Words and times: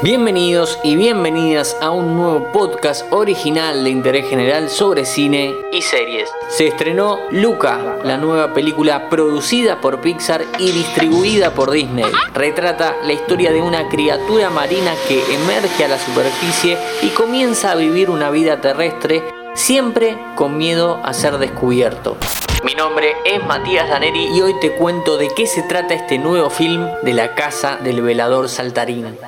Bienvenidos 0.00 0.78
y 0.84 0.94
bienvenidas 0.94 1.76
a 1.80 1.90
un 1.90 2.16
nuevo 2.16 2.52
podcast 2.52 3.04
original 3.12 3.82
de 3.82 3.90
interés 3.90 4.28
general 4.28 4.70
sobre 4.70 5.04
cine 5.04 5.52
y 5.72 5.82
series. 5.82 6.30
Se 6.48 6.68
estrenó 6.68 7.18
Luca, 7.32 7.96
la 8.04 8.16
nueva 8.16 8.54
película 8.54 9.10
producida 9.10 9.80
por 9.80 10.00
Pixar 10.00 10.44
y 10.60 10.70
distribuida 10.70 11.50
por 11.50 11.72
Disney. 11.72 12.04
Retrata 12.32 12.94
la 13.02 13.12
historia 13.12 13.50
de 13.50 13.60
una 13.60 13.88
criatura 13.88 14.50
marina 14.50 14.94
que 15.08 15.20
emerge 15.34 15.84
a 15.84 15.88
la 15.88 15.98
superficie 15.98 16.78
y 17.02 17.08
comienza 17.08 17.72
a 17.72 17.74
vivir 17.74 18.08
una 18.08 18.30
vida 18.30 18.60
terrestre 18.60 19.24
siempre 19.54 20.16
con 20.36 20.56
miedo 20.56 21.00
a 21.02 21.12
ser 21.12 21.38
descubierto. 21.38 22.16
Mi 22.62 22.74
nombre 22.74 23.16
es 23.24 23.44
Matías 23.44 23.88
Daneri 23.88 24.28
y 24.32 24.42
hoy 24.42 24.54
te 24.60 24.70
cuento 24.76 25.16
de 25.16 25.28
qué 25.34 25.48
se 25.48 25.62
trata 25.62 25.94
este 25.94 26.18
nuevo 26.18 26.50
film 26.50 26.86
de 27.02 27.14
la 27.14 27.34
casa 27.34 27.78
del 27.82 28.00
velador 28.00 28.48
saltarín. 28.48 29.18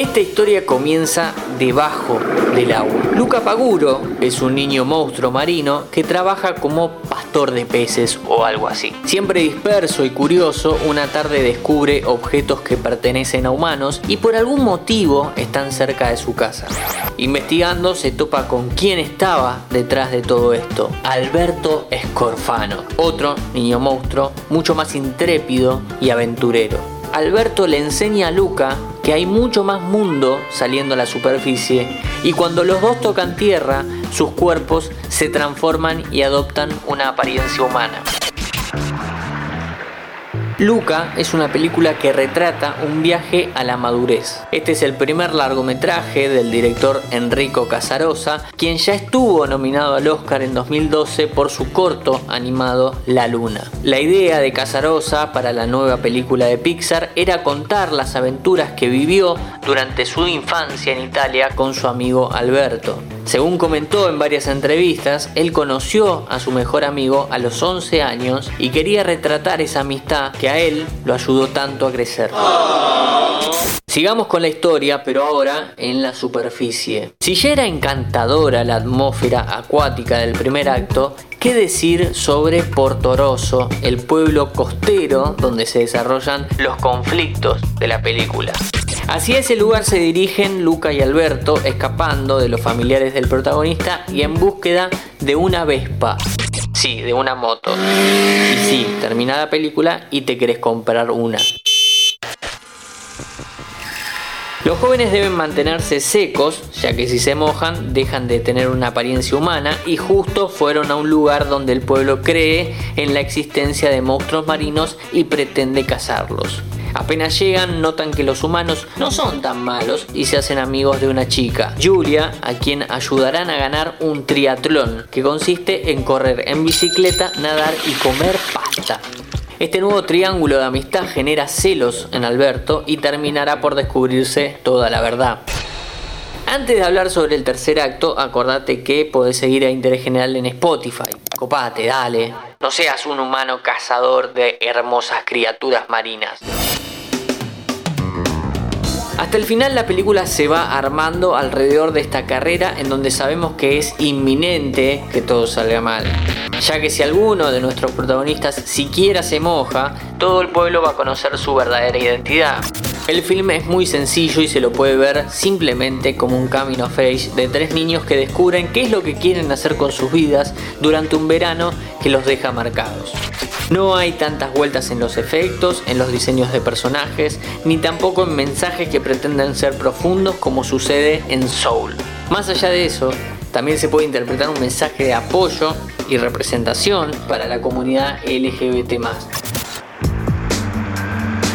Esta 0.00 0.20
historia 0.20 0.64
comienza 0.64 1.34
debajo 1.58 2.18
del 2.54 2.72
agua. 2.72 3.02
Luca 3.14 3.40
Paguro 3.40 4.00
es 4.22 4.40
un 4.40 4.54
niño 4.54 4.86
monstruo 4.86 5.30
marino 5.30 5.90
que 5.90 6.02
trabaja 6.02 6.54
como 6.54 7.02
pastor 7.02 7.50
de 7.50 7.66
peces 7.66 8.18
o 8.26 8.46
algo 8.46 8.66
así. 8.66 8.94
Siempre 9.04 9.42
disperso 9.42 10.06
y 10.06 10.08
curioso, 10.08 10.78
una 10.88 11.06
tarde 11.08 11.42
descubre 11.42 12.02
objetos 12.06 12.62
que 12.62 12.78
pertenecen 12.78 13.44
a 13.44 13.50
humanos 13.50 14.00
y 14.08 14.16
por 14.16 14.36
algún 14.36 14.64
motivo 14.64 15.32
están 15.36 15.70
cerca 15.70 16.08
de 16.08 16.16
su 16.16 16.34
casa. 16.34 16.66
Investigando 17.18 17.94
se 17.94 18.10
topa 18.10 18.48
con 18.48 18.70
quién 18.70 18.98
estaba 18.98 19.66
detrás 19.68 20.12
de 20.12 20.22
todo 20.22 20.54
esto. 20.54 20.88
Alberto 21.04 21.88
Scorfano, 22.06 22.84
otro 22.96 23.34
niño 23.52 23.78
monstruo 23.78 24.32
mucho 24.48 24.74
más 24.74 24.94
intrépido 24.94 25.82
y 26.00 26.08
aventurero. 26.08 26.99
Alberto 27.12 27.66
le 27.66 27.78
enseña 27.78 28.28
a 28.28 28.30
Luca 28.30 28.76
que 29.02 29.12
hay 29.12 29.26
mucho 29.26 29.64
más 29.64 29.80
mundo 29.80 30.40
saliendo 30.50 30.94
a 30.94 30.96
la 30.96 31.06
superficie 31.06 32.00
y 32.22 32.32
cuando 32.32 32.62
los 32.62 32.80
dos 32.80 33.00
tocan 33.00 33.36
tierra, 33.36 33.84
sus 34.12 34.30
cuerpos 34.30 34.90
se 35.08 35.28
transforman 35.28 36.04
y 36.12 36.22
adoptan 36.22 36.70
una 36.86 37.08
apariencia 37.08 37.64
humana. 37.64 38.02
Luca 40.60 41.14
es 41.16 41.32
una 41.32 41.50
película 41.50 41.96
que 41.96 42.12
retrata 42.12 42.76
un 42.86 43.02
viaje 43.02 43.48
a 43.54 43.64
la 43.64 43.78
madurez. 43.78 44.42
Este 44.52 44.72
es 44.72 44.82
el 44.82 44.94
primer 44.94 45.34
largometraje 45.34 46.28
del 46.28 46.50
director 46.50 47.02
Enrico 47.10 47.66
Casarosa, 47.66 48.44
quien 48.58 48.76
ya 48.76 48.92
estuvo 48.92 49.46
nominado 49.46 49.94
al 49.94 50.06
Oscar 50.06 50.42
en 50.42 50.52
2012 50.52 51.28
por 51.28 51.48
su 51.48 51.72
corto 51.72 52.20
animado 52.28 52.94
La 53.06 53.26
Luna. 53.26 53.62
La 53.82 54.00
idea 54.00 54.40
de 54.40 54.52
Casarosa 54.52 55.32
para 55.32 55.54
la 55.54 55.66
nueva 55.66 55.96
película 55.96 56.44
de 56.44 56.58
Pixar 56.58 57.08
era 57.16 57.42
contar 57.42 57.90
las 57.92 58.14
aventuras 58.14 58.72
que 58.72 58.90
vivió 58.90 59.36
durante 59.70 60.04
su 60.04 60.26
infancia 60.26 60.92
en 60.92 61.04
Italia 61.04 61.50
con 61.54 61.74
su 61.74 61.86
amigo 61.86 62.32
Alberto. 62.32 62.98
Según 63.24 63.56
comentó 63.56 64.08
en 64.08 64.18
varias 64.18 64.48
entrevistas, 64.48 65.30
él 65.36 65.52
conoció 65.52 66.26
a 66.28 66.40
su 66.40 66.50
mejor 66.50 66.84
amigo 66.84 67.28
a 67.30 67.38
los 67.38 67.62
11 67.62 68.02
años 68.02 68.50
y 68.58 68.70
quería 68.70 69.04
retratar 69.04 69.60
esa 69.60 69.82
amistad 69.82 70.32
que 70.32 70.48
a 70.48 70.58
él 70.58 70.84
lo 71.04 71.14
ayudó 71.14 71.46
tanto 71.46 71.86
a 71.86 71.92
crecer. 71.92 72.32
Sigamos 73.86 74.26
con 74.26 74.42
la 74.42 74.48
historia, 74.48 75.04
pero 75.04 75.22
ahora 75.22 75.72
en 75.76 76.02
la 76.02 76.14
superficie. 76.14 77.12
Si 77.20 77.36
ya 77.36 77.50
era 77.50 77.66
encantadora 77.66 78.64
la 78.64 78.74
atmósfera 78.74 79.56
acuática 79.56 80.18
del 80.18 80.32
primer 80.32 80.68
acto, 80.68 81.14
¿qué 81.38 81.54
decir 81.54 82.12
sobre 82.12 82.64
Portoroso, 82.64 83.68
el 83.82 83.98
pueblo 83.98 84.52
costero 84.52 85.36
donde 85.38 85.64
se 85.64 85.78
desarrollan 85.78 86.48
los 86.58 86.74
conflictos 86.78 87.60
de 87.78 87.86
la 87.86 88.02
película? 88.02 88.52
Hacia 89.10 89.40
ese 89.40 89.56
lugar 89.56 89.82
se 89.82 89.98
dirigen 89.98 90.62
Luca 90.62 90.92
y 90.92 91.00
Alberto, 91.00 91.56
escapando 91.64 92.38
de 92.38 92.48
los 92.48 92.60
familiares 92.60 93.12
del 93.12 93.26
protagonista 93.26 94.04
y 94.06 94.22
en 94.22 94.34
búsqueda 94.34 94.88
de 95.18 95.34
una 95.34 95.64
Vespa. 95.64 96.16
Sí, 96.74 97.00
de 97.00 97.12
una 97.12 97.34
moto. 97.34 97.74
Y 97.74 98.56
sí, 98.70 98.86
termina 99.00 99.36
la 99.36 99.50
película 99.50 100.06
y 100.12 100.20
te 100.20 100.38
querés 100.38 100.60
comprar 100.60 101.10
una. 101.10 101.38
Los 104.64 104.78
jóvenes 104.78 105.10
deben 105.10 105.32
mantenerse 105.32 105.98
secos, 105.98 106.80
ya 106.80 106.94
que 106.94 107.08
si 107.08 107.18
se 107.18 107.34
mojan 107.34 107.92
dejan 107.92 108.28
de 108.28 108.38
tener 108.38 108.68
una 108.68 108.88
apariencia 108.88 109.36
humana 109.36 109.76
y 109.86 109.96
justo 109.96 110.48
fueron 110.48 110.92
a 110.92 110.94
un 110.94 111.10
lugar 111.10 111.48
donde 111.48 111.72
el 111.72 111.80
pueblo 111.80 112.22
cree 112.22 112.76
en 112.94 113.12
la 113.12 113.18
existencia 113.18 113.90
de 113.90 114.02
monstruos 114.02 114.46
marinos 114.46 114.98
y 115.10 115.24
pretende 115.24 115.84
cazarlos. 115.84 116.62
Apenas 116.94 117.38
llegan, 117.38 117.80
notan 117.80 118.10
que 118.10 118.24
los 118.24 118.42
humanos 118.42 118.86
no 118.96 119.10
son 119.10 119.42
tan 119.42 119.62
malos 119.62 120.06
y 120.12 120.24
se 120.24 120.36
hacen 120.36 120.58
amigos 120.58 121.00
de 121.00 121.08
una 121.08 121.28
chica, 121.28 121.74
Julia, 121.80 122.32
a 122.42 122.54
quien 122.54 122.90
ayudarán 122.90 123.50
a 123.50 123.56
ganar 123.56 123.96
un 124.00 124.26
triatlón, 124.26 125.06
que 125.10 125.22
consiste 125.22 125.92
en 125.92 126.02
correr 126.02 126.48
en 126.48 126.64
bicicleta, 126.64 127.32
nadar 127.38 127.74
y 127.86 127.92
comer 127.92 128.36
pasta. 128.52 129.00
Este 129.58 129.80
nuevo 129.80 130.04
triángulo 130.04 130.56
de 130.56 130.64
amistad 130.64 131.06
genera 131.06 131.46
celos 131.46 132.08
en 132.12 132.24
Alberto 132.24 132.82
y 132.86 132.96
terminará 132.96 133.60
por 133.60 133.74
descubrirse 133.74 134.58
toda 134.62 134.88
la 134.88 135.00
verdad. 135.02 135.40
Antes 136.46 136.76
de 136.76 136.82
hablar 136.82 137.10
sobre 137.10 137.36
el 137.36 137.44
tercer 137.44 137.78
acto, 137.78 138.18
acordate 138.18 138.82
que 138.82 139.04
podés 139.04 139.36
seguir 139.36 139.64
a 139.64 139.70
Interés 139.70 140.02
General 140.02 140.34
en 140.34 140.46
Spotify. 140.46 141.10
Copate, 141.38 141.86
dale. 141.86 142.34
No 142.58 142.70
seas 142.70 143.06
un 143.06 143.20
humano 143.20 143.62
cazador 143.62 144.32
de 144.32 144.58
hermosas 144.60 145.22
criaturas 145.24 145.88
marinas. 145.88 146.40
Hasta 149.20 149.36
el 149.36 149.44
final 149.44 149.74
la 149.74 149.84
película 149.84 150.26
se 150.26 150.48
va 150.48 150.78
armando 150.78 151.36
alrededor 151.36 151.92
de 151.92 152.00
esta 152.00 152.24
carrera 152.24 152.74
en 152.78 152.88
donde 152.88 153.10
sabemos 153.10 153.52
que 153.52 153.76
es 153.76 153.94
inminente 153.98 155.04
que 155.12 155.20
todo 155.20 155.46
salga 155.46 155.82
mal. 155.82 156.04
Ya 156.62 156.80
que 156.80 156.88
si 156.88 157.02
alguno 157.02 157.50
de 157.50 157.60
nuestros 157.60 157.90
protagonistas 157.92 158.54
siquiera 158.54 159.22
se 159.22 159.38
moja, 159.38 159.94
todo 160.18 160.40
el 160.40 160.48
pueblo 160.48 160.80
va 160.80 160.92
a 160.92 160.96
conocer 160.96 161.36
su 161.36 161.54
verdadera 161.54 161.98
identidad. 161.98 162.64
El 163.08 163.20
filme 163.20 163.56
es 163.56 163.66
muy 163.66 163.84
sencillo 163.84 164.40
y 164.40 164.48
se 164.48 164.58
lo 164.58 164.72
puede 164.72 164.96
ver 164.96 165.26
simplemente 165.28 166.16
como 166.16 166.38
un 166.38 166.48
camino 166.48 166.88
de 166.88 167.48
tres 167.52 167.74
niños 167.74 168.06
que 168.06 168.16
descubren 168.16 168.68
qué 168.68 168.84
es 168.84 168.90
lo 168.90 169.02
que 169.02 169.16
quieren 169.16 169.52
hacer 169.52 169.76
con 169.76 169.92
sus 169.92 170.10
vidas 170.10 170.54
durante 170.80 171.16
un 171.16 171.28
verano 171.28 171.72
que 172.02 172.08
los 172.08 172.24
deja 172.24 172.52
marcados. 172.52 173.12
No 173.70 173.94
hay 173.94 174.10
tantas 174.10 174.52
vueltas 174.52 174.90
en 174.90 174.98
los 174.98 175.16
efectos, 175.16 175.84
en 175.86 175.96
los 175.96 176.10
diseños 176.10 176.52
de 176.52 176.60
personajes, 176.60 177.38
ni 177.64 177.76
tampoco 177.78 178.24
en 178.24 178.34
mensajes 178.34 178.88
que 178.88 179.00
pretenden 179.00 179.54
ser 179.54 179.78
profundos 179.78 180.34
como 180.34 180.64
sucede 180.64 181.22
en 181.28 181.48
Soul. 181.48 181.94
Más 182.30 182.48
allá 182.48 182.68
de 182.68 182.84
eso, 182.84 183.12
también 183.52 183.78
se 183.78 183.88
puede 183.88 184.06
interpretar 184.06 184.48
un 184.48 184.58
mensaje 184.58 185.04
de 185.04 185.14
apoyo 185.14 185.76
y 186.08 186.16
representación 186.16 187.12
para 187.28 187.46
la 187.46 187.60
comunidad 187.60 188.18
LGBT. 188.26 188.94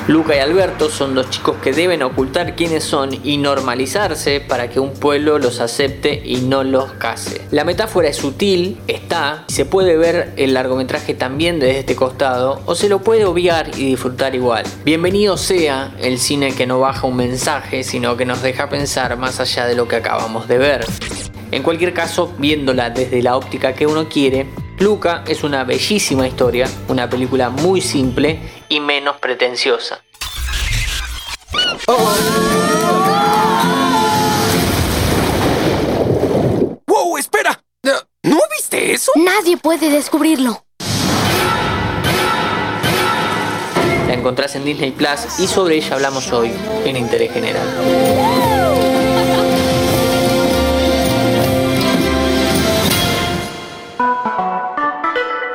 Luca 0.08 0.36
y 0.36 0.40
Alberto 0.40 0.92
son 0.92 1.16
dos 1.16 1.32
chicos 1.32 1.56
que 1.64 1.74
deben 1.74 2.04
ocultar 2.04 2.56
quiénes 2.56 2.84
son 2.84 3.10
y 3.24 3.38
normalizarse 3.38 4.40
para 4.40 4.70
que 4.70 4.80
un 4.80 4.94
pueblo 4.94 5.40
los 5.40 5.60
acepte 5.60 6.22
y 6.24 6.42
no 6.42 6.64
los 6.64 6.92
case. 6.92 7.42
La 7.50 7.64
metáfora 7.64 8.10
es 8.10 8.18
sutil, 8.18 8.78
está, 8.86 9.46
se 9.48 9.66
puede 9.66 9.98
ver 9.98 10.32
el 10.38 10.54
largometraje 10.54 11.16
también 11.16 11.60
desde 11.60 11.80
este 11.80 11.96
costado 11.96 12.62
o 12.68 12.76
se 12.76 12.88
lo 12.88 13.00
puede 13.00 13.26
obviar 13.26 13.70
y 13.70 13.86
disfrutar 13.86 14.36
igual. 14.36 14.64
Bienvenido 14.84 15.38
sea 15.38 15.96
el 16.00 16.20
cine 16.20 16.54
que 16.54 16.68
no 16.68 16.80
baja 16.80 17.08
un 17.08 17.16
mensaje, 17.16 17.84
sino 17.84 18.16
que 18.16 18.26
nos 18.26 18.44
deja 18.44 18.70
pensar 18.70 19.18
más 19.18 19.40
allá 19.40 19.66
de 19.66 19.74
lo 19.74 19.88
que 19.88 19.96
acabamos 19.96 20.48
de 20.48 20.60
ver. 20.60 20.86
En 21.50 21.64
cualquier 21.64 21.96
caso, 21.96 22.32
viéndola 22.38 22.92
desde 22.92 23.24
la 23.24 23.36
óptica 23.36 23.74
que 23.74 23.88
uno 23.88 24.08
quiere, 24.08 24.46
Luca 24.80 25.24
es 25.26 25.44
una 25.44 25.64
bellísima 25.64 26.28
historia, 26.28 26.70
una 26.90 27.10
película 27.10 27.50
muy 27.50 27.80
simple 27.80 28.40
y 28.68 28.82
menos 28.82 29.18
pretenciosa. 29.18 30.02
¡Wow! 36.88 37.18
¡Espera! 37.18 37.64
¿No 38.24 38.40
viste 38.52 38.92
eso? 38.92 39.12
Nadie 39.16 39.56
puede 39.56 39.90
descubrirlo. 39.90 40.66
La 44.08 44.14
encontrás 44.14 44.56
en 44.56 44.66
Disney 44.66 44.92
Plus 44.92 45.40
y 45.40 45.48
sobre 45.48 45.78
ella 45.78 45.96
hablamos 45.96 46.32
hoy 46.34 46.52
en 46.84 46.98
Interés 46.98 47.32
General. 47.32 48.95